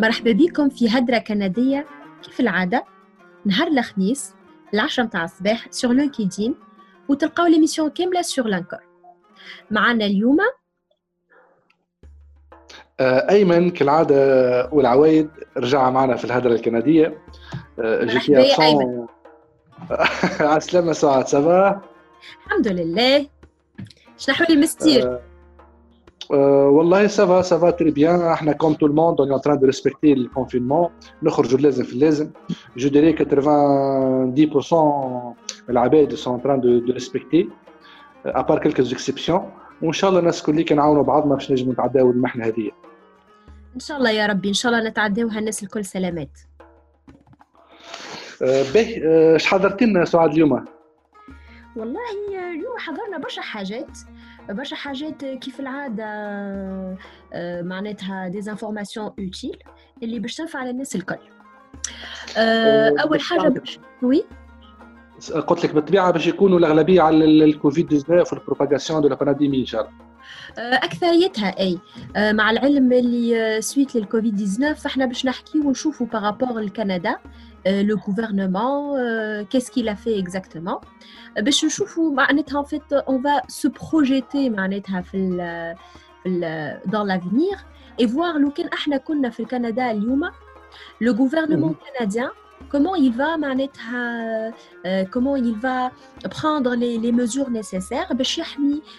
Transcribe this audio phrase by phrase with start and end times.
[0.00, 1.86] مرحبا بكم في هدرة كندية
[2.22, 2.84] كيف العادة؟
[3.44, 4.34] نهار الخميس
[4.74, 6.54] العشرة متاع الصباح سور لينكيدين
[7.08, 8.78] وتلقاو ليميسيون كاملة سور لانكور
[9.70, 10.38] معنا اليوم
[13.00, 17.18] آه، أيمن كالعادة والعوايد رجع معنا في الهدرة الكندية.
[17.78, 19.06] مرحبا يا أيمن.
[20.40, 21.80] على السلامة سعاد سافا
[22.46, 23.26] الحمد لله.
[24.18, 25.27] شنو احوال المستير؟ Euh,
[26.30, 30.90] والله سافا سافا تري بيان إحنا كوم تو الموند اون تران دو ريسبكتي الكونفينمون
[31.22, 32.30] نخرجوا اللازم في اللازم
[32.76, 34.74] جو ديري 90%
[35.70, 37.48] العباد سون تران دو ريسبكتي
[38.26, 39.50] ابار كيلكوز اكسبسيون
[39.82, 42.70] وان شاء الله الناس كل كنعاونوا بعضنا باش نجموا نتعداو المحنه هذه
[43.74, 46.38] ان شاء الله يا ربي ان شاء الله نتعداوها الناس الكل سلامات
[48.40, 49.02] باهي
[49.36, 50.64] اش حضرتي لنا سعاد اليوم؟
[51.76, 53.98] والله اليوم حضرنا برشا حاجات
[54.50, 56.04] برشا حاجات كيف العادة
[57.32, 59.58] آه، معناتها دي انفورماسيون اوتيل
[60.02, 61.18] اللي باش تنفع للناس الكل.
[62.36, 64.24] آه، أول حاجة باش وي
[65.46, 69.80] قلت لك بالطبيعة باش يكونوا الأغلبية على الكوفيد 19 والبروباغاسيون دو لا بانديمي إن شاء
[69.80, 69.92] الله.
[70.58, 71.78] آه، أكثريتها أي.
[72.16, 77.16] آه، مع العلم اللي سويت للكوفيد 19 فإحنا باش نحكي ونشوفوا بارابور لكندا.
[77.68, 80.80] Euh, le gouvernement, euh, qu'est-ce qu'il a fait exactement?
[81.36, 81.52] Euh, ben,
[82.54, 84.48] en fait, on va se projeter
[86.86, 87.66] dans l'avenir
[87.98, 88.38] et voir
[89.44, 89.92] Canada
[91.00, 91.76] le gouvernement mhm.
[91.92, 92.32] canadien
[92.70, 93.36] comment il va
[95.10, 95.90] comment il va
[96.30, 98.08] prendre les, mesures nécessaires?
[98.14, 98.24] Ben,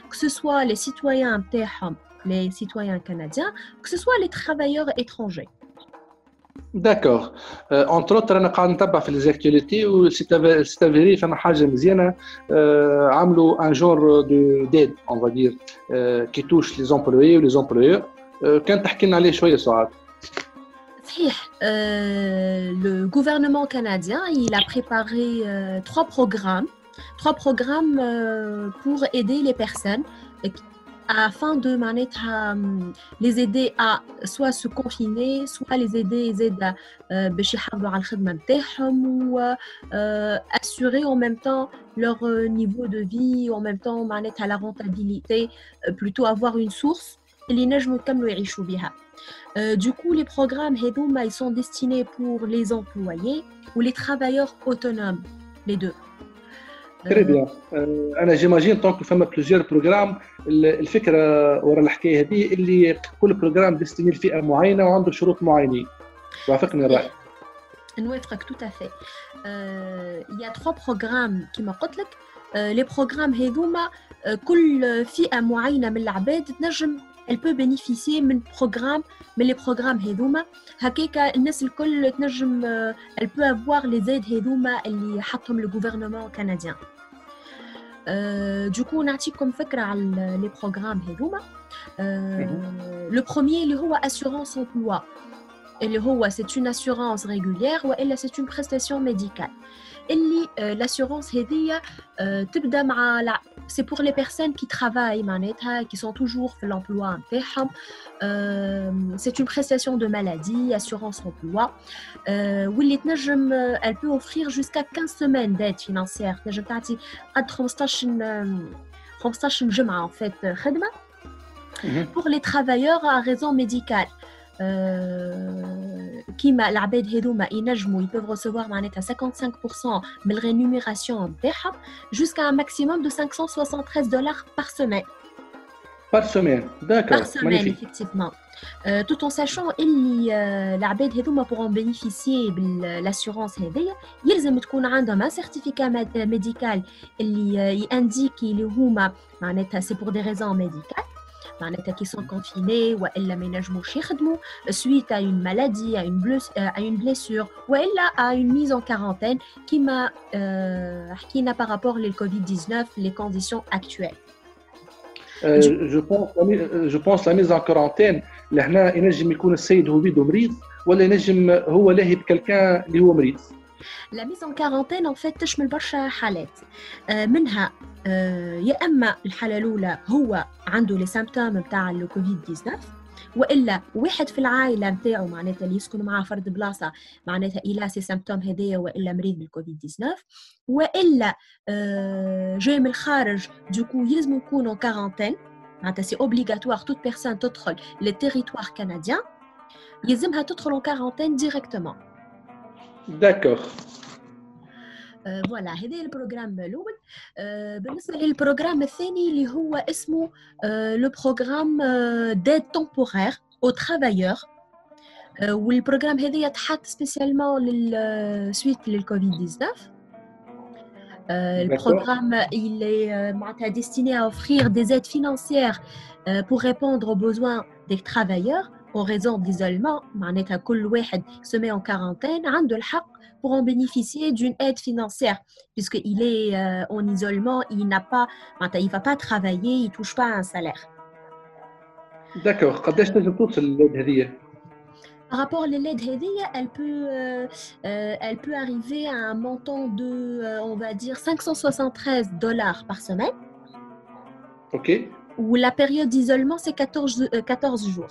[0.09, 1.43] que ce soit les citoyens
[2.25, 5.49] les citoyens canadiens que ce soit les travailleurs étrangers.
[6.74, 7.30] داكور
[7.72, 12.14] اونتر اوتر انا قاعد نتبع في ليزاكتواليتي وستافيري فما حاجه مزيانه
[12.50, 15.56] آه، عملوا ان جور دو ديد اون فادير
[16.32, 18.02] كي توش لي زومبلوي ولي زومبلويور
[18.66, 19.88] كان تحكي لنا عليه شويه سعاد
[21.04, 26.66] صحيح euh, le gouvernement canadien il a préparé euh, trois programmes
[27.18, 30.04] trois programmes euh, pour aider les personnes
[30.44, 30.48] euh,
[31.08, 36.74] afin de معناتها hum, les aider à soit se confiner soit les aider يزيد euh,
[37.12, 42.98] باش يحافظوا على الخدمه نتاعهم و euh, assurer en même temps leur euh, niveau de
[42.98, 45.48] vie en même temps معناتها la rentabilité
[45.88, 47.18] euh, plutôt avoir une source
[47.50, 48.92] اللي ينجموا يكملوا يعيشوا بها
[49.56, 53.44] Euh, du coup, les programmes HEDOMA, ils sont destinés pour les employés
[53.76, 55.22] ou les travailleurs autonomes,
[55.68, 55.94] les deux.
[57.05, 57.47] تري بيان
[58.19, 64.41] أنا جيماجين طونك فما بلوزيور بروجرام الفكرة ورا الحكاية هذه اللي كل بروجرام ديستيني لفئه
[64.41, 65.85] معينة وعنده شروط معينين.
[66.49, 67.09] وافقني الرأي.
[67.99, 68.43] نوافقك
[70.29, 72.07] il y a trois programmes كما قلت لك.
[72.55, 73.89] Les programmes هذوما
[74.45, 76.97] كل فئة معينة من العباد تنجم
[77.28, 79.02] elle peut bénéficier من programme
[79.36, 80.44] من les programmes هذوما
[80.78, 86.28] هكاكا الناس الكل تنجم euh, elle peut avoir les aides هذوما اللي حطهم le gouvernement
[86.38, 86.76] canadien.
[88.08, 91.40] Euh, du coup نعطيكم فكرة على les programmes هذوما.
[92.00, 92.46] Euh,
[93.10, 95.00] le premier اللي هو assurance emploi.
[95.82, 99.50] اللي هو c'est une assurance régulière والا c'est une prestation médicale.
[100.10, 105.82] اللي euh, l'assurance هذيا euh, تبدا مع لا c'est pour les personnes qui travaillent معناتها
[105.82, 107.68] qui sont toujours في l'emploi نتاعهم
[108.22, 111.70] euh, c'est une prestation de maladie assurance emploi
[112.28, 116.98] euh, واللي تنجم euh, elle peut offrir jusqu'à 15 semaines d'aide financière تنجم تعطي
[117.36, 117.76] قد 15
[119.22, 120.86] 15 جمعة en fait خدمة
[122.14, 124.17] pour les travailleurs à raison médicale euh,
[126.38, 129.06] كيما العباد هذوما ينجموا ils peuvent recevoir معناتها 55%
[130.24, 131.72] من الرينوميراسيون نتاعهم
[132.12, 135.04] jusqu'à un maximum de 573 dollars par semaine
[136.12, 138.32] بار سومين داكور par semaine effectivement
[138.86, 143.94] Euh, tout en sachant اللي euh, العباد هذوما pourront bénéficier بالاسيورونس هذيا
[144.24, 146.78] يلزم تكون عندهم un certificat médical
[147.20, 149.12] اللي uh, ينديكي اللي هما
[149.42, 151.17] معناتها c'est pour des raisons médicales معناتها
[151.98, 154.36] qui sont confinés والا ما ينجموش يخدموا
[154.70, 158.72] suite à une maladie à une, bless- euh, à une blessure والا à une mise
[158.72, 164.16] en quarantaine كيما euh, حكينا par rapport للكوفيد 19 les conditions actuelles
[165.44, 166.28] جو بونس
[166.92, 170.52] جو بونس لا ميز ان كورونتين لهنا ينجم يكون السيد هو بيدو مريض
[170.86, 173.40] ولا ينجم هو لاهي بكلكان اللي هو مريض
[174.11, 176.59] لا ميز ان كارونتين ان فيت تشمل برشا حالات.
[177.09, 177.71] آه، منها
[178.07, 182.79] آه، يا إما الحالة الأولى هو عنده لي سيمبتوم نتاع الكوفيد 19
[183.35, 186.91] وإلا واحد في العائلة نتاعو معناتها اللي يسكن معاه فرد بلاصة
[187.27, 190.25] معناتها إلا سي سيمبتوم هذايا وإلا مريض بالكوفيد 19
[190.67, 191.35] وإلا
[191.69, 195.35] آه، جاي من الخارج دوكو يلزم يكون أون كارونتين
[195.83, 199.21] معناتها سي اوبليغاتوار توت بيرسون تدخل للتيريتوار كنديان
[200.07, 202.08] يلزمها تدخل en quarantaine directement.
[203.08, 203.60] D'accord.
[205.48, 206.92] فوالا هذا البروجرام الاول
[207.80, 210.30] بالنسبه للبروجرام الثاني اللي هو اسمه
[210.96, 211.82] لو بروجرام
[212.32, 213.32] ديد تومبورير
[213.64, 214.34] او ترافايور
[215.42, 219.94] والبروجرام هذا يتحط سبيسيالمون للسويت للكوفيد 19
[221.28, 225.80] le programme il est euh, destiné à offrir des aides financières
[226.28, 230.03] euh, pour répondre aux besoins des travailleurs en raison de l'isolement,
[231.43, 232.79] se met en quarantaine, a le
[233.41, 235.39] pour en bénéficier d'une aide financière,
[235.73, 238.27] puisqu'il est euh, en isolement, il n'a pas,
[238.73, 240.89] il ne va pas travailler, il ne touche pas un salaire.
[242.43, 242.81] D'accord.
[245.29, 246.01] Par rapport à l'aide
[246.55, 247.47] elle peut, euh,
[247.85, 252.99] euh, elle peut arriver à un montant de, euh, on va dire, 573 dollars par
[252.99, 253.33] semaine.
[254.73, 254.91] OK.
[255.37, 258.07] Où la période d'isolement, c'est 14 euh, jours.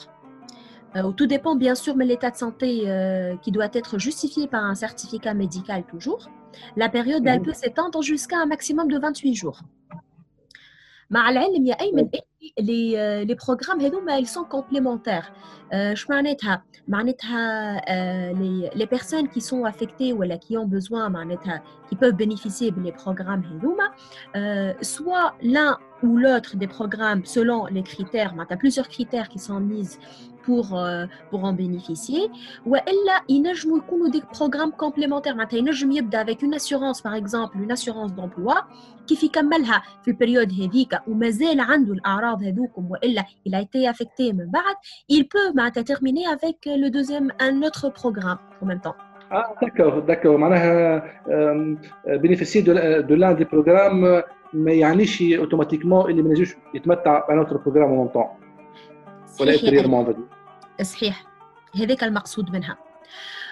[0.97, 4.65] Euh, tout dépend bien sûr de l'état de santé euh, qui doit être justifié par
[4.65, 6.31] un certificat médical toujours.
[6.77, 9.61] La période elle peut s'étendre jusqu'à un maximum de 28 jours.
[12.59, 15.33] les, euh, les programmes ils sont complémentaires
[15.71, 16.05] je
[18.39, 21.11] les, les personnes qui sont affectées ou qui ont besoin
[21.89, 23.43] qui peuvent bénéficier des programmes
[24.81, 29.39] soit l'un ou l'autre des programmes selon les critères il y a plusieurs critères qui
[29.39, 29.99] sont mis
[30.48, 32.30] pour, euh, pour en bénéficier.
[32.66, 37.58] Ou elle ينجموا يكونوا des programmes complémentaires معناتها ينجم يبدا avec une assurance par exemple
[37.58, 38.56] une assurance d'emploi
[39.08, 44.52] كيف يكملها في البريود هذيك ومازال عنده الاعراض هذوكم والا il a été affecté من
[44.52, 44.76] بعد
[45.12, 48.96] il peut معناتها terminer avec le deuxième un autre programme en même temps.
[49.32, 50.38] Ah, d'accord, d'accord.
[50.38, 51.04] معناها
[52.08, 57.58] bénéficier de, de l'un des programmes ما يعنيش اوتوماتيكمون اللي ما ينجمش يتمتع بان اوتر
[57.58, 58.26] بروجرام اون طون
[59.42, 60.28] ولا انتيريرمون
[60.83, 61.25] صحيح
[61.77, 62.79] هذاك المقصود منها.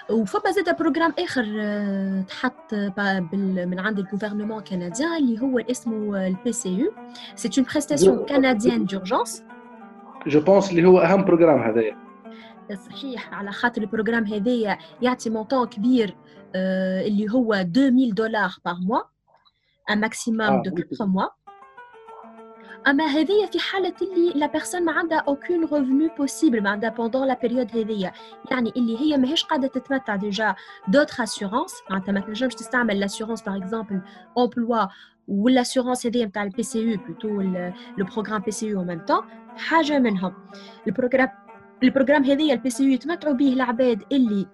[0.09, 6.69] وفما زاد بروجرام آخر آه، تحط من عند الجوفرنمون كنديان اللي هو اسمه البي سي
[6.69, 6.93] يو
[7.35, 9.43] سي اون بريستاسيون كنديان دورجونس
[10.27, 11.97] جو بونس اللي هو أهم بروجرام هذايا.
[12.89, 16.17] صحيح على خاطر البروجرام هذايا يعطي مونطون كبير
[16.55, 18.99] آه، اللي هو 2000 دولار بار موا
[19.89, 20.71] ان ماكسيموم دو
[21.01, 21.27] 4 موا
[22.87, 27.27] اما هذه في حالة اللي لا بيرسون ما عندها اوكون ريفوني بوسيبل ما عندها بوندون
[27.27, 28.11] لا بيريود هذه
[28.51, 30.55] يعني اللي هي ماهيش قاعدة تتمتع ديجا
[30.87, 34.01] دوتر اسيورونس معناتها ما تنجمش تستعمل لاسيورونس باغ اكزومبل
[34.37, 34.85] امبلوا
[35.27, 37.41] والاسيورونس هذه نتاع البي سي يو بلوتو
[37.97, 39.21] لو بروغرام بي سي يو ميم طون
[39.57, 40.33] حاجة منهم.
[40.87, 41.29] البروغرام
[41.83, 44.47] البروغرام هذه البي سي يو يتمتعوا به العباد اللي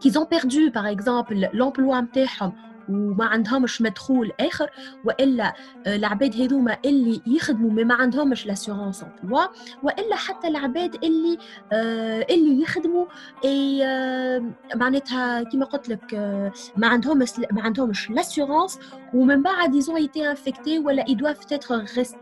[0.00, 4.70] كيزون بيردو باغ اكزومبل لومبلوا نتاعهم وما عندهمش مدخول آخر
[5.04, 5.54] وإلا
[5.86, 9.42] آه، العباد هذوما اللي يخدموا ما عندهمش لاسيورونس امبلوا
[9.82, 11.38] وإلا حتى العباد اللي
[11.72, 13.06] آه اللي يخدموا
[13.46, 14.42] آه
[14.74, 18.78] معناتها كيما قلت لك آه ما عندهمش ما عندهمش لاسيورونس
[19.14, 21.72] ومن بعد ils ont été ولا ils doivent être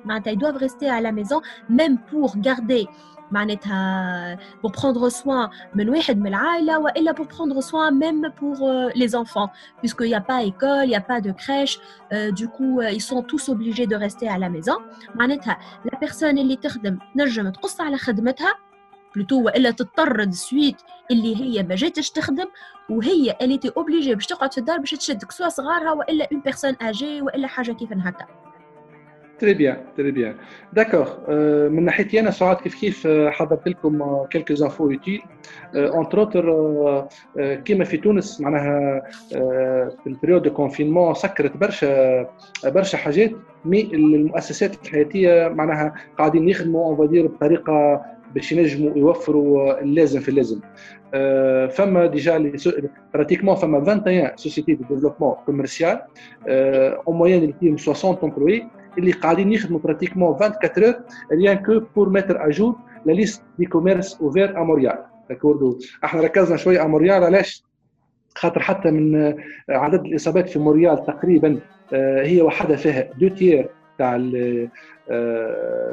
[0.04, 2.86] معناتها ils doivent rester à la maison même pour garder
[3.30, 8.88] معناتها pour prendre soin من واحد من العائلة وإلا pour prendre soin même pour euh,
[8.94, 9.50] les enfants.
[9.78, 11.78] Puisqu'il n'y a pas école il n'y a pas de crèche
[12.12, 14.76] euh, du coup euh, ils sont tous obligés de rester à la maison.
[15.14, 18.54] معناتها la personne اللي تخدم نجم تقص على خدمتها
[19.14, 20.76] بلوتو وإلا تضطر سويت
[21.10, 22.46] اللي هي ما جاتش تخدم
[22.90, 26.76] وهي اللي تي اوبليجي باش تقعد في الدار باش تشد سواء صغارها وإلا اون بيرسون
[26.80, 28.49] أجي وإلا حاجة كيف هكا
[29.40, 30.34] تري بيان تري بيان
[30.72, 31.30] داكوغ
[31.68, 35.22] من ناحيتي أنا سعاد كيف كيف حضرت لكم كيلكو انفو يوتيل
[35.74, 37.08] اونتر اوتر
[37.64, 39.02] كيما في تونس معناها
[40.02, 42.26] في البريود دو كونفينمون سكرت برشا
[42.64, 43.30] برشا حاجات
[43.64, 48.02] مي المؤسسات الحياتية معناها قاعدين يخدموا اون فادير بطريقة
[48.34, 50.60] باش ينجموا يوفروا اللازم في اللازم.
[51.70, 52.52] فما ديجا
[53.14, 56.00] براتيكمون فما 21 سوسيتي دو ديفلوبمون كوميرسيال
[56.48, 58.66] اون موين اللي فيهم 60 امبلوي
[58.98, 62.74] اللي قاعدين يخدموا براتيكمون 24 اور ريان كو بور ميتر اجور
[63.06, 67.64] لا ليست دي كوميرس اوفير ا موريال داكوردو إحنا ركزنا شوية ا موريال علاش؟
[68.36, 69.34] خاطر حتى من
[69.68, 71.60] عدد الإصابات في موريال تقريبا
[72.22, 73.68] هي وحدها فيها دو تيير
[73.98, 74.16] تاع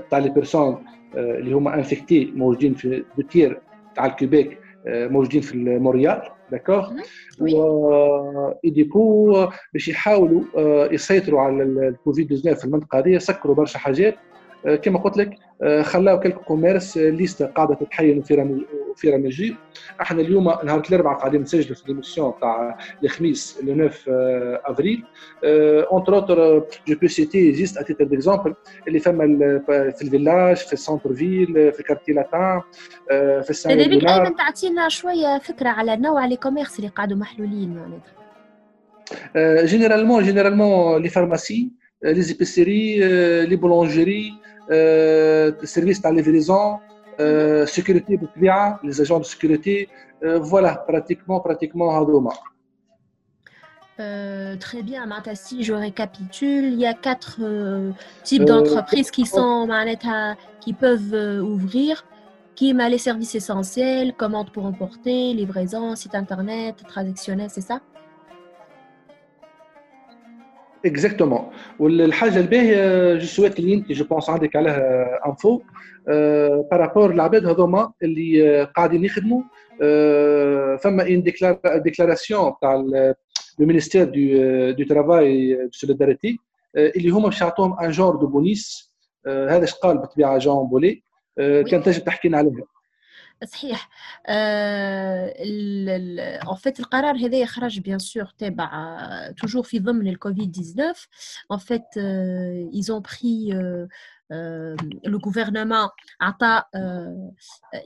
[0.10, 0.84] تاع لي بيرسون
[1.16, 3.60] اللي هما انفكتي موجودين في دو تيير
[3.96, 6.92] تاع الكيبيك موجودين في موريال داكوغ
[7.40, 10.44] و ديكو باش يحاولوا
[10.94, 14.16] يسيطروا على الكوفيد 19 في المنطقة هذه سكروا برشا حاجات
[14.82, 15.38] كما قلت لك
[15.82, 19.56] خلاو كلكو كوميرس ليست قاعدة تتحين في في رمجي
[20.02, 23.92] إحنا اليوم نهار الأربعاء قاعدين نسجلوا في ليميسيون تاع الخميس لو 9
[24.66, 25.04] أفريل.
[25.44, 28.56] اونتر اوتر جو بو سيتي جيست ا تيتر ديكزومبل
[28.88, 32.62] اللي فما في الفيلاج في السونتر فيل في كارتي لاتان
[33.44, 38.18] في السان ايمن تعطينا شوية فكرة على نوع لي كوميرس اللي قاعدوا محلولين معناتها.
[39.74, 41.66] généralement, généralement, les pharmacies,
[42.02, 44.34] les épiceries, les boulangeries,
[45.64, 46.80] services de livraison,
[47.66, 48.20] sécurité
[48.84, 49.90] les agents de sécurité,
[50.22, 51.92] voilà, pratiquement, pratiquement,
[54.00, 57.92] euh, très bien, si je récapitule, il y a quatre euh,
[58.24, 59.68] types d'entreprises qui sont
[60.62, 62.06] qui peuvent euh, ouvrir,
[62.56, 67.82] qui ont les services essentiels, commandes pour emporter, livraison, site internet, transactionnel, c'est ça?
[70.88, 75.62] اكزاكتومون والحاجة الباهيه جو سويت اللي انت جو بونس عندك عليها انفو
[76.72, 79.42] بارابور العباد هذوما اللي قاعدين يخدموا
[80.78, 81.24] فما ان
[81.84, 83.14] ديكلاراسيون تاع لو
[83.68, 86.38] مينيستير دو دو ترافاي دو سوليداريتي
[86.76, 88.94] اللي هما باش يعطوهم ان جور دو بونيس
[89.28, 91.02] هذا اش قال بالطبيعه جون بولي
[91.38, 92.64] كان تنجم تحكي لنا عليها.
[93.45, 93.89] صحيح
[94.27, 95.35] آه
[96.47, 101.09] en fait القرار هذا خرج bien sûr تابع toujours في ضمن الكوفيد 19
[101.51, 103.87] en fait euh, ils ont pris euh,
[104.33, 107.31] euh, le gouvernement عطى euh,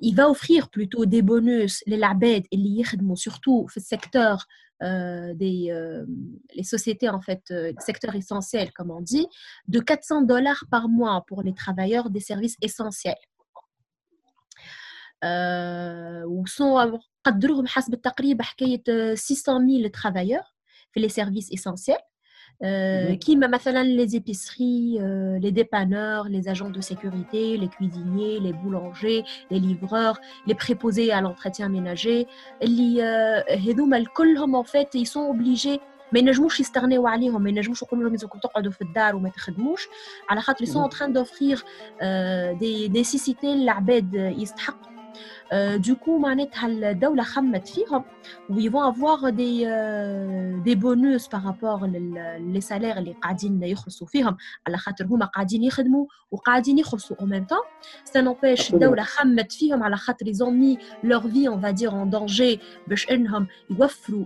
[0.03, 4.47] il va offrir plutôt des bonus للعباد اللي يخدموا surtout في السيكتور
[4.83, 6.05] euh, des euh,
[6.55, 9.27] les sociétés en fait euh, secteur essentiel comme on dit
[9.69, 13.17] de 400 dollars par mois pour les travailleurs des services essentiels
[16.27, 20.55] وصون قدروهم حسب التقريب حكايه 600 000 travailleurs
[20.93, 22.03] في les services essentiels
[23.21, 24.99] qui مثلا les épiceries,
[25.41, 31.21] les dépanneurs, les agents de sécurité, les cuisiniers, les boulangers, les livreurs, les préposés à
[31.21, 32.27] l'entretien ménager
[32.63, 33.03] اللي
[33.69, 35.81] هذوما الكلهم en fait ils sont obligés
[36.13, 39.89] ما ينجموش يستغنيو عليهم ما ينجموش يقولوا لهم لازمكم تقعدوا في الدار وما تخدموش
[40.29, 41.65] على خاطر ils sont en train d'offrir
[42.61, 44.90] des nécessités للعباد يستحقوا Euh,
[45.79, 48.05] du coup, معناتها الدولة خمت فيهم
[48.51, 51.87] و ils vont avoir des euh, des bonus par rapport
[52.55, 57.47] les salaires اللي قاعدين يخلصوا فيهم على خاطر هما قاعدين يخدموا وقاعدين يخلصوا en même
[57.47, 57.67] temps
[58.05, 61.95] ça n'empêche الدولة خمت فيهم على خاطر ils ont mis leur vie on va dire
[61.95, 64.25] en danger باش انهم يوفروا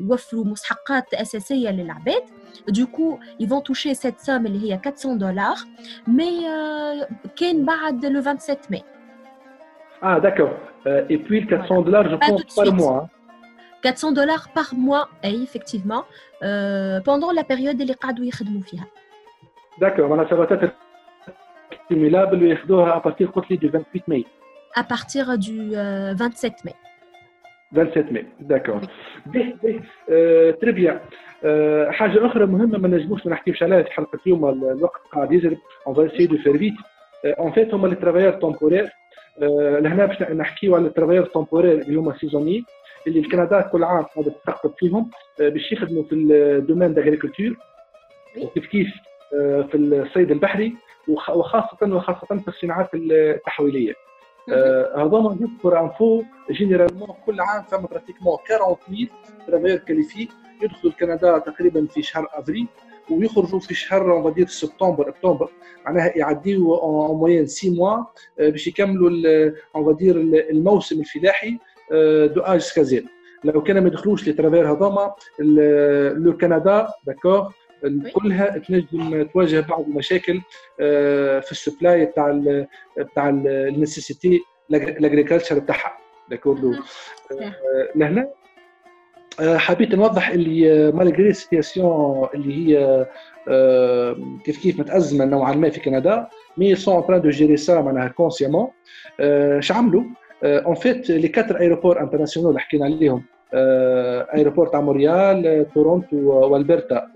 [0.00, 2.22] يوفروا مستحقات أساسية للعباد
[2.70, 5.66] Du coup, ils vont toucher cette somme اللي هي 400 dollars
[6.06, 6.44] mais
[7.36, 8.82] كان بعد le 27 mai
[10.02, 10.54] Ah, d'accord.
[10.86, 13.08] Euh, et puis, 400 dollars, je pense, par mois.
[13.82, 16.04] 400 dollars par mois, effectivement,
[16.42, 18.86] euh, pendant la période اللي قعدوا يخدموا فيها.
[19.80, 20.72] D'accord, voilà, ça va être
[21.88, 22.58] cumulable
[22.96, 24.26] à partir du 28 mai.
[24.74, 26.74] À partir du 27 mai.
[27.72, 28.80] 27 mai, d'accord.
[30.60, 31.00] تري بيان.
[31.92, 35.92] حاجة أخرى مهمة ما نجموش ما نحكيوش عليها في حلقة اليوم الوقت قاعد يجري on
[35.92, 36.80] va essayer de faire vite.
[37.38, 39.05] En fait, هما les travailleurs temporaires آه،
[39.39, 42.63] لهنا باش نحكيو على الترافير تمبورير اللي هما سيزوني
[43.07, 45.09] اللي الكندا كل عام قاعدة تستقطب فيهم
[45.41, 47.55] آه، باش يخدموا في الدومين داغريكولتور
[48.53, 48.87] كيف كيف
[49.33, 50.75] آه، في الصيد البحري
[51.07, 53.93] وخاصه وخاصة في الصناعات التحويلية.
[54.95, 59.09] هذوما يذكر انفو جينيرالمون كل عام فما براتيكمون 40000
[59.47, 60.27] ترافير كاليفي
[60.63, 62.67] يدخلوا كندا تقريبا في شهر أفريل.
[63.11, 65.49] ويخرجوا في شهر اون سبتمبر أكتوبر.
[65.85, 68.03] معناها يعديوا اون موين سي موا
[68.37, 69.09] باش يكملوا
[69.75, 70.15] اون فادير
[70.49, 71.57] الموسم الفلاحي
[72.35, 73.07] دو اج سكازيل
[73.43, 77.53] لو كان ما يدخلوش لي ترافير هذوما لو كندا داكور
[78.13, 80.41] كلها تنجم تواجه بعض المشاكل
[81.41, 82.41] في السبلاي تاع
[83.15, 85.97] تاع النسيسيتي لاغريكالتشر تاعها
[86.29, 86.75] داكور
[87.95, 88.29] لهنا
[89.41, 93.05] حبيت نوضح اللي مالغري السيتياسيون اللي هي
[94.45, 96.27] كيف كيف متأزمة نوعا ما في كندا.
[96.57, 98.67] مي سون ان دو جيري سا معناها كونسيامون
[99.19, 100.03] اش عملوا؟
[100.43, 103.23] اون فيت لي كاتر ايروبور انترناسيونال اللي حكينا عليهم
[103.53, 107.07] أيروبورت تاع مونريال تورونتو والبرتا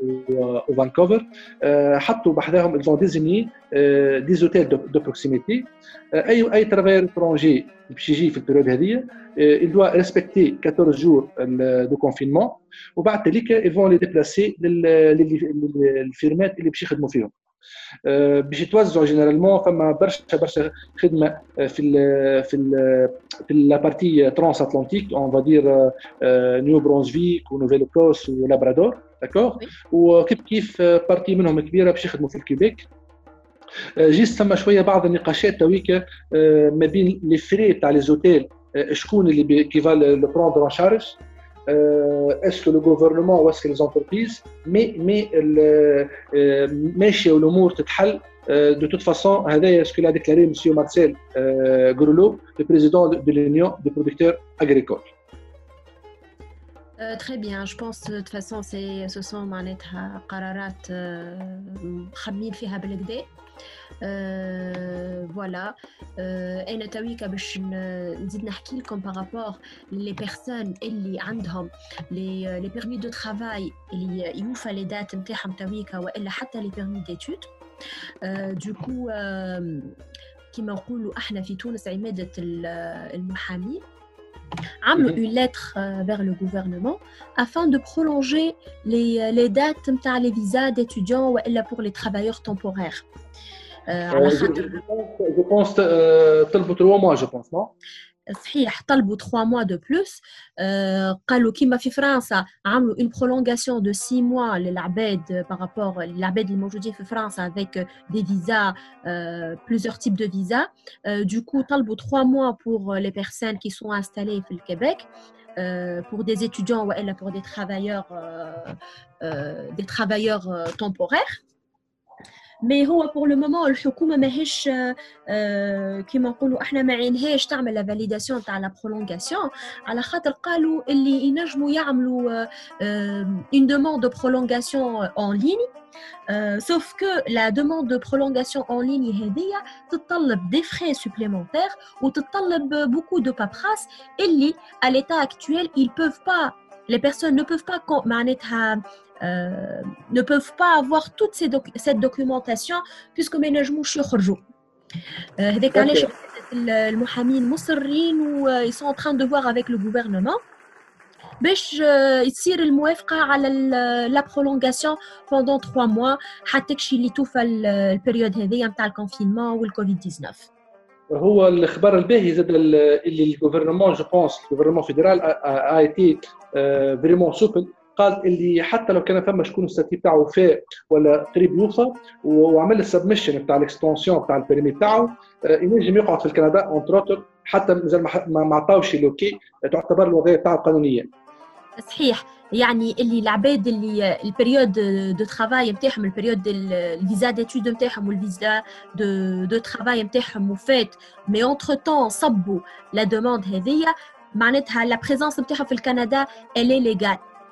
[0.69, 1.25] وفانكوفر
[1.93, 2.99] حطوا بحذاهم ils ont
[4.25, 5.63] دي زوتيل دو بروكسيميتي
[6.13, 9.03] اي أي ترافير اترونجي باش يجي في البيريود هذه
[9.37, 11.29] il doit respecter 14 jours
[11.91, 12.49] de confinement.
[12.95, 13.99] وبعد ذلك ils vont les
[14.61, 17.31] للفيرمات اللي باش يخدموا فيهم.
[18.41, 21.37] باش يتوزعوا جينيرالمون فما برشا برشا خدمة
[21.67, 23.09] في ال في ال
[23.47, 25.91] في لابارتي ترانس اتلانتيك اون فادير
[26.61, 29.57] نيو برونزفيك ونوفيل كوس ولابرادور داكور
[29.91, 32.87] وكيف كيف بارتي منهم كبيرة باش يخدموا في الكيبيك
[33.99, 35.91] جيست ثم شوية بعض النقاشات تويك
[36.71, 38.47] ما بين لي فري تاع لي زوتيل
[38.91, 41.05] شكون اللي كي فا لو بروندر ان شارج
[41.68, 45.30] اسكو لو غوفرنمون ou est-ce que les entreprises مي مي
[46.96, 51.16] ماشيه والامور تتحل de toute façon هذا ce que l'a déclaré monsieur Marcel
[51.98, 55.06] Grelot le président de l'Union des producteurs agricoles
[56.98, 60.92] Euh, très bien, je pense de toute façon c'est ce sont معناتها قرارات
[61.82, 63.22] مخمين فيها بالكدا
[65.35, 65.75] فوالا
[66.69, 69.55] أنا تويكا باش نزيد نحكي لكم بارابور
[69.91, 71.69] لي بيرسون اللي عندهم
[72.11, 76.99] لي لي بيرمي دو ترافاي اللي يوفى لي دات نتاعهم تويكا والا حتى لي بيرمي
[76.99, 77.39] ديتود
[78.65, 79.11] دوكو
[80.53, 83.81] كيما نقولوا إحنا في تونس عماده المحامين
[84.97, 85.17] Mhm.
[85.17, 86.99] Une lettre euh, vers le gouvernement
[87.37, 88.55] afin de prolonger
[88.85, 93.05] les, euh, les dates de les visas d'étudiants ou pour les travailleurs temporaires.
[93.87, 94.45] Euh, je,
[94.87, 97.69] pense, je pense euh, trois mois, je pense, non?
[98.44, 100.20] صحيح طلبوا 3 mois de plus
[101.28, 106.56] قالوا كيما في فرنسا عملوا une prolongation de 6 mois للعباد par rapport للعباد اللي
[106.56, 108.74] موجودين في فرنسا avec des visas
[109.66, 110.66] plusieurs types de visas
[111.24, 114.98] du coup طلبوا 3 mois pour les personnes qui sont installées في الكيبيك
[116.10, 118.08] pour des étudiants ou pour des travailleurs
[119.78, 120.46] des travailleurs
[120.78, 121.34] temporaires
[122.62, 124.64] مي هو بور لو مومون الحكومه ماهيش
[126.08, 129.50] كيما نقولوا احنا ما عينهاش تعمل لا فاليداسيون تاع لا برولونغاسيون
[129.86, 132.46] على خاطر قالوا اللي ينجموا يعملوا
[133.54, 135.66] اون دوموند دو برولونغاسيون اون ليني
[136.58, 141.68] سوف كو لا دوموند دو برولونغاسيون اون ليني هذيا تتطلب دي فري سوبليمونتير
[142.02, 143.88] وتتطلب بوكو دو بابراس
[144.20, 144.54] اللي
[144.86, 146.54] à l'état actuel ils peuvent pas
[146.88, 148.82] les personnes ne peuvent pas معناتها
[149.22, 152.78] euh, ne peuvent pas avoir toute ces doc cette documentation
[153.14, 154.36] puisque ما ينجموش يخرجوا
[155.38, 156.06] هذاك علاش
[156.52, 160.40] المحامين مصرين و ils sont en train de voir avec le gouvernement
[161.40, 161.80] باش
[162.26, 163.48] يصير الموافقه على
[164.08, 164.96] لا برولونغاسيون
[165.30, 170.38] بوندون 3 موا حتى كشي اللي توفى البريود هذيا نتاع الكونفينمون والكوفيد 19
[171.12, 176.18] هو الخبر الباهي زاد اللي الجوفرنمون جو بونس الجوفرنمون فيدرال ا ايتي
[177.02, 177.66] فريمون سوبل
[177.97, 181.85] قال اللي حتى لو كان فما شكون الستي بتاعه وفاء ولا قريب يوفى
[182.23, 188.55] وعمل السبمشن بتاع الاكستنسيون بتاع البريمي بتاعه ينجم يقعد في الكندا اونتر حتى مازال ما
[188.55, 189.39] عطاوش لوكي
[189.71, 191.09] تعتبر الوضعيه بتاعه قانونيا
[191.87, 192.23] صحيح.
[192.51, 194.71] يعني اللي العباد اللي البريود
[195.17, 198.63] دو ترافاي نتاعهم البريود الفيزا ديتود نتاعهم والفيزا
[198.95, 200.95] دو دو ترافاي نتاعهم وفات
[201.27, 202.59] مي اونتر طون صبوا
[202.93, 203.93] لا دوموند هذيا
[204.35, 206.25] معناتها لا بريزونس نتاعهم في الكندا
[206.57, 207.17] الي ليغال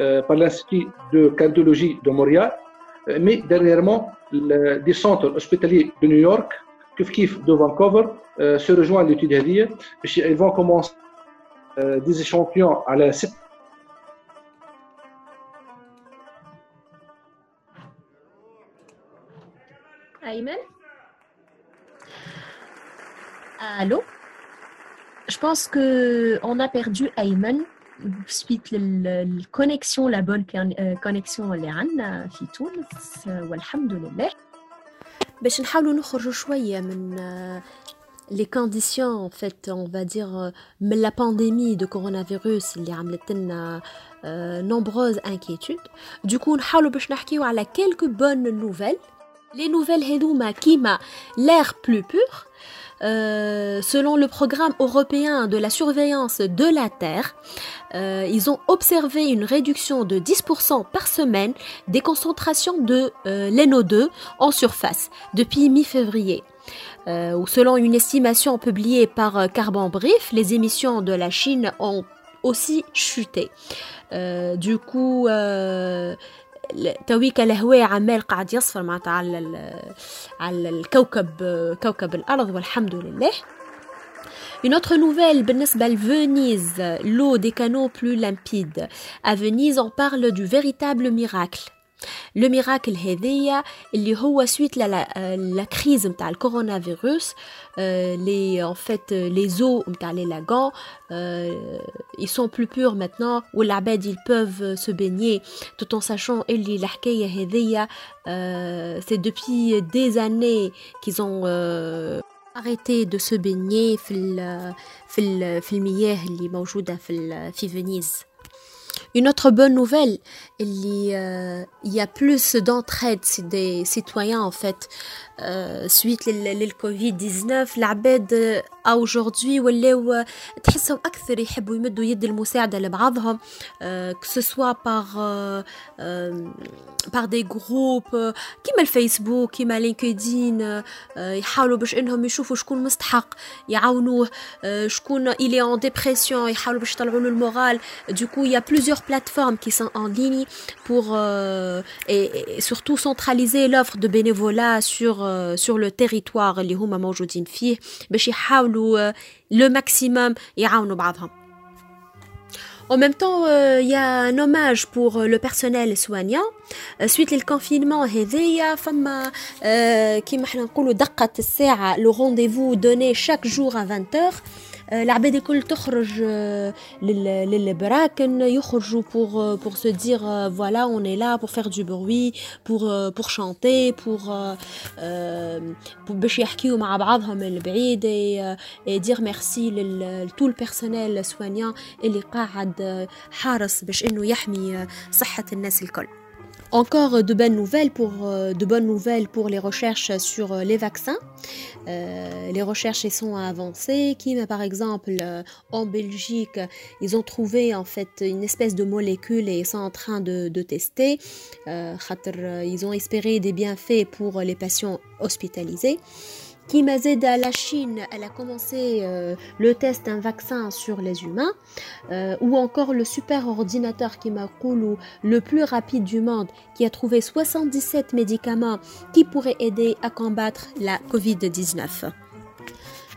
[0.00, 2.56] Euh, par l'Institut de cardiologie de Montréal,
[3.08, 6.52] euh, mais dernièrement le, des centres hospitaliers de New York,
[6.96, 8.04] Kif de Vancouver,
[8.38, 9.66] euh, se rejoignent l'étude d'Adir.
[10.04, 10.92] Ils vont commencer
[12.06, 13.12] des échantillons à la
[20.22, 20.58] Ayman?
[23.58, 24.02] Allô?
[25.28, 27.64] Je pense qu'on a perdu Ayman
[28.27, 30.45] suite الكونيكسيون لا بون
[31.03, 34.29] كونيكسيون اللي عندنا في تونس والحمد لله
[35.41, 37.19] باش نحاولوا نخرجوا شويه من
[38.31, 43.81] les conditions en fait on va dire من la pandémie de coronavirus اللي عملت لنا
[44.69, 45.89] nombreuses inquiétudes
[46.27, 48.99] du coup نحاولوا باش نحكيو على quelques bonnes nouvelles
[49.54, 50.98] Les nouvelles Hedouma Kima,
[51.38, 52.46] l'air plus pur,
[53.02, 57.34] euh, selon le programme européen de la surveillance de la Terre,
[57.94, 61.54] euh, ils ont observé une réduction de 10% par semaine
[61.86, 64.08] des concentrations de euh, l'NO2
[64.38, 66.42] en surface depuis mi-février.
[67.06, 72.04] Ou selon une estimation publiée par Carbon Brief, les émissions de la Chine ont
[72.42, 73.50] aussi chuté.
[74.12, 75.26] du coup,
[77.07, 79.73] تويك الهواء عمال قاعد يصفر معناتها على
[80.39, 81.27] على الكوكب
[81.83, 83.31] كوكب الارض والحمد لله
[84.63, 88.87] Une autre nouvelle, Venise, l'eau des canaux plus limpides.
[89.21, 91.69] À Venise, on parle du véritable miracle.
[92.35, 93.63] Le miracle هذايا
[93.95, 95.05] اللي هو suite la, la,
[95.37, 97.35] la crise نتاع coronavirus
[97.77, 100.71] euh, les en fait les eaux نتاع les lagons
[101.11, 101.77] euh,
[102.17, 105.41] ils sont plus purs maintenant والعباد ils peuvent se baigner
[105.77, 107.87] tout en sachant اللي الحكايه هذيا
[108.27, 112.19] euh, c'est depuis des années qu'ils ont euh,
[112.55, 114.73] arrêté de se baigner في ال
[115.07, 118.26] في ال في المياه اللي موجوده في في فينيز
[119.18, 120.18] une autre bonne nouvelle,
[120.58, 124.88] il y, y a plus d'entraide des citoyens en fait.
[125.88, 127.78] Suite le Covid-19
[128.86, 130.24] أو جوردي ولاو
[130.64, 133.38] تحسهم أكثر يحبوا يمدوا يد المساعدة لبعضهم
[134.22, 135.18] كسوا باغ
[137.12, 138.02] باغ دي جروب
[138.64, 140.84] كيما الفيسبوك كيما لينكدين آه،
[141.16, 143.34] آه، يحاولوا باش إنهم يشوفوا شكون مستحق
[143.68, 144.28] يعاونوه
[144.64, 147.80] آه، شكون الي اون ديبرسيون يحاولوا باش يطلعوا له المورال.
[148.08, 150.46] دوكو يا بليزيور بلاتفورم كي سون ان ليني
[150.88, 151.04] بور
[152.58, 157.76] سورتو سنتراليزي لوفر دو بينيفولا سور سور لو تيريتوار اللي هما موجودين فيه
[158.10, 161.29] باش يحاولوا le maximum يعاونوا بعضهم
[162.89, 166.43] En même temps, il euh, y a un hommage pour euh, le personnel soignant.
[167.01, 169.31] Euh, suite le confinement, هذايا فما
[170.19, 174.33] كيما حنا نقولوا دقة الساعة le rendez-vous donné chaque jour à 20h.
[174.92, 176.22] العباد الكل تخرج
[177.02, 180.18] للبراكن يخرجوا بور بور سو دير
[180.50, 182.32] فوالا اون اي لا بور فير دو بروي
[182.68, 184.56] بور بور شانتي بور
[186.10, 188.00] باش يحكيو مع بعضهم البعيد
[188.86, 191.72] دير ميرسي لطول بيرسونيل سوانيان
[192.04, 196.06] اللي قاعد حارس باش انه يحمي صحه الناس الكل
[196.70, 200.76] encore de bonnes nouvelles pour, euh, de bonnes nouvelles pour les recherches sur euh, les
[200.76, 201.18] vaccins.
[201.88, 204.16] Euh, les recherches sont avancées.
[204.18, 205.16] Qui, par exemple,
[205.72, 206.60] en Belgique,
[207.00, 211.18] ils ont trouvé en fait une espèce de molécule et sont en train de tester.
[211.66, 215.98] ils ont espéré des bienfaits pour les patients hospitalisés.
[216.74, 221.52] M'a à la Chine, elle a commencé euh, le test d'un vaccin sur les humains,
[222.12, 224.48] euh, ou encore le super ordinateur qui m'a
[225.24, 228.78] le plus rapide du monde, qui a trouvé 77 médicaments
[229.12, 232.12] qui pourraient aider à combattre la Covid-19.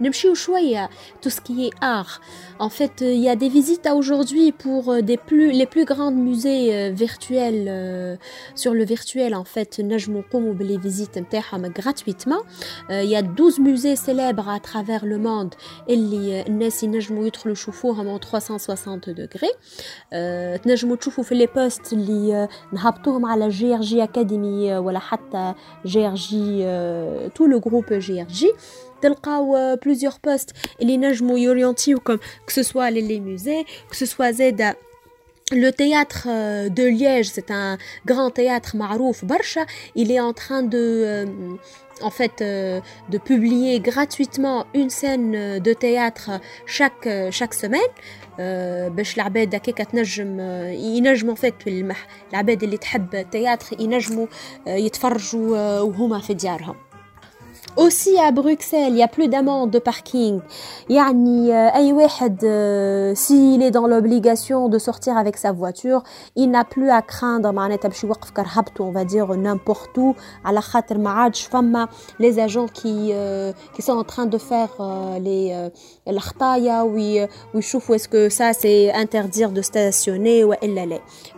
[0.00, 0.90] نمشيو شوية
[1.22, 2.20] tout ce qui est art
[2.60, 6.12] en fait il y a des visites à aujourd'hui pour des plus les plus grands
[6.12, 8.18] musées virtuels
[8.54, 12.42] sur le virtuel en fait نجمو نقومو باللي visites نتاعهم gratuitement
[12.90, 15.54] il y a 12 musées célèbres à travers le monde
[15.90, 19.56] اللي الناس ينجمو يدخلوا يشوفوهم en 360 degrés
[20.62, 26.06] تنجمو تشوفوا في لي بوست اللي نهبطوهم على جي ار جي اكاديمي ولا حتى جي
[26.06, 26.68] ار جي
[27.38, 28.46] tout le groupe GRG
[29.02, 34.74] تلقاو plusieurs postes اللي نجموا يورينتيوكم que ce soit les musées que ce soit زاد
[35.52, 36.28] le théâtre
[36.68, 39.64] de Liège, c'est un grand théâtre marouf Barsha.
[39.94, 41.26] Il est en train de, euh,
[42.02, 46.30] en fait, euh, de publier gratuitement une scène de théâtre
[46.66, 47.92] chaque chaque semaine.
[48.90, 51.54] باش العباد هكاك تنجم ينجموا فات
[52.32, 54.26] العباد اللي تحب تياتر ينجموا
[54.66, 56.76] يتفرجوا وهما في ديارهم
[57.77, 60.39] aussi à Bruxelles, il y a plus d'amendes de parking.
[60.89, 61.69] Yani, euh,
[62.43, 66.03] euh, s'il est dans l'obligation de sortir avec sa voiture,
[66.35, 67.53] il n'a plus à craindre,
[68.79, 70.95] on va dire n'importe où, à la khater
[72.19, 75.69] les agents euh, qui, sont en train de faire euh, les
[76.05, 77.27] l'akhtaya, où ils
[77.93, 80.53] est-ce que ça c'est interdire de stationner ou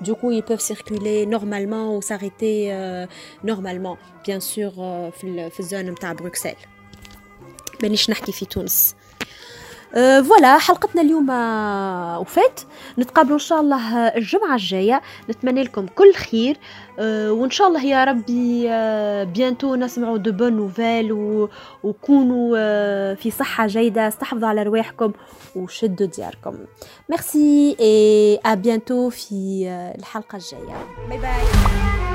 [0.02, 3.06] Du coup, ils peuvent circuler normalement ou s'arrêter euh,
[3.44, 3.98] normalement.
[4.24, 5.96] Bien sûr, dans la zone
[6.26, 6.56] بروكسل
[7.84, 8.96] مانيش نحكي في تونس.
[9.94, 11.30] فوالا حلقتنا اليوم
[12.22, 12.60] وفات.
[13.00, 15.02] نتقابلوا إن شاء الله الجمعة الجاية.
[15.30, 16.58] نتمنى لكم كل خير.
[17.30, 18.62] وإن شاء الله يا ربي
[19.26, 21.12] بيانتو نسمعوا دو بون نوفيل
[21.84, 22.56] وكونوا
[23.16, 24.08] في صحة جيدة.
[24.08, 25.12] استحفظوا على رواحكم
[25.56, 26.58] وشدوا دياركم.
[27.10, 29.66] ميرسي اي ا بيانتو في
[30.00, 30.88] الحلقة الجاية.
[31.10, 32.15] باي باي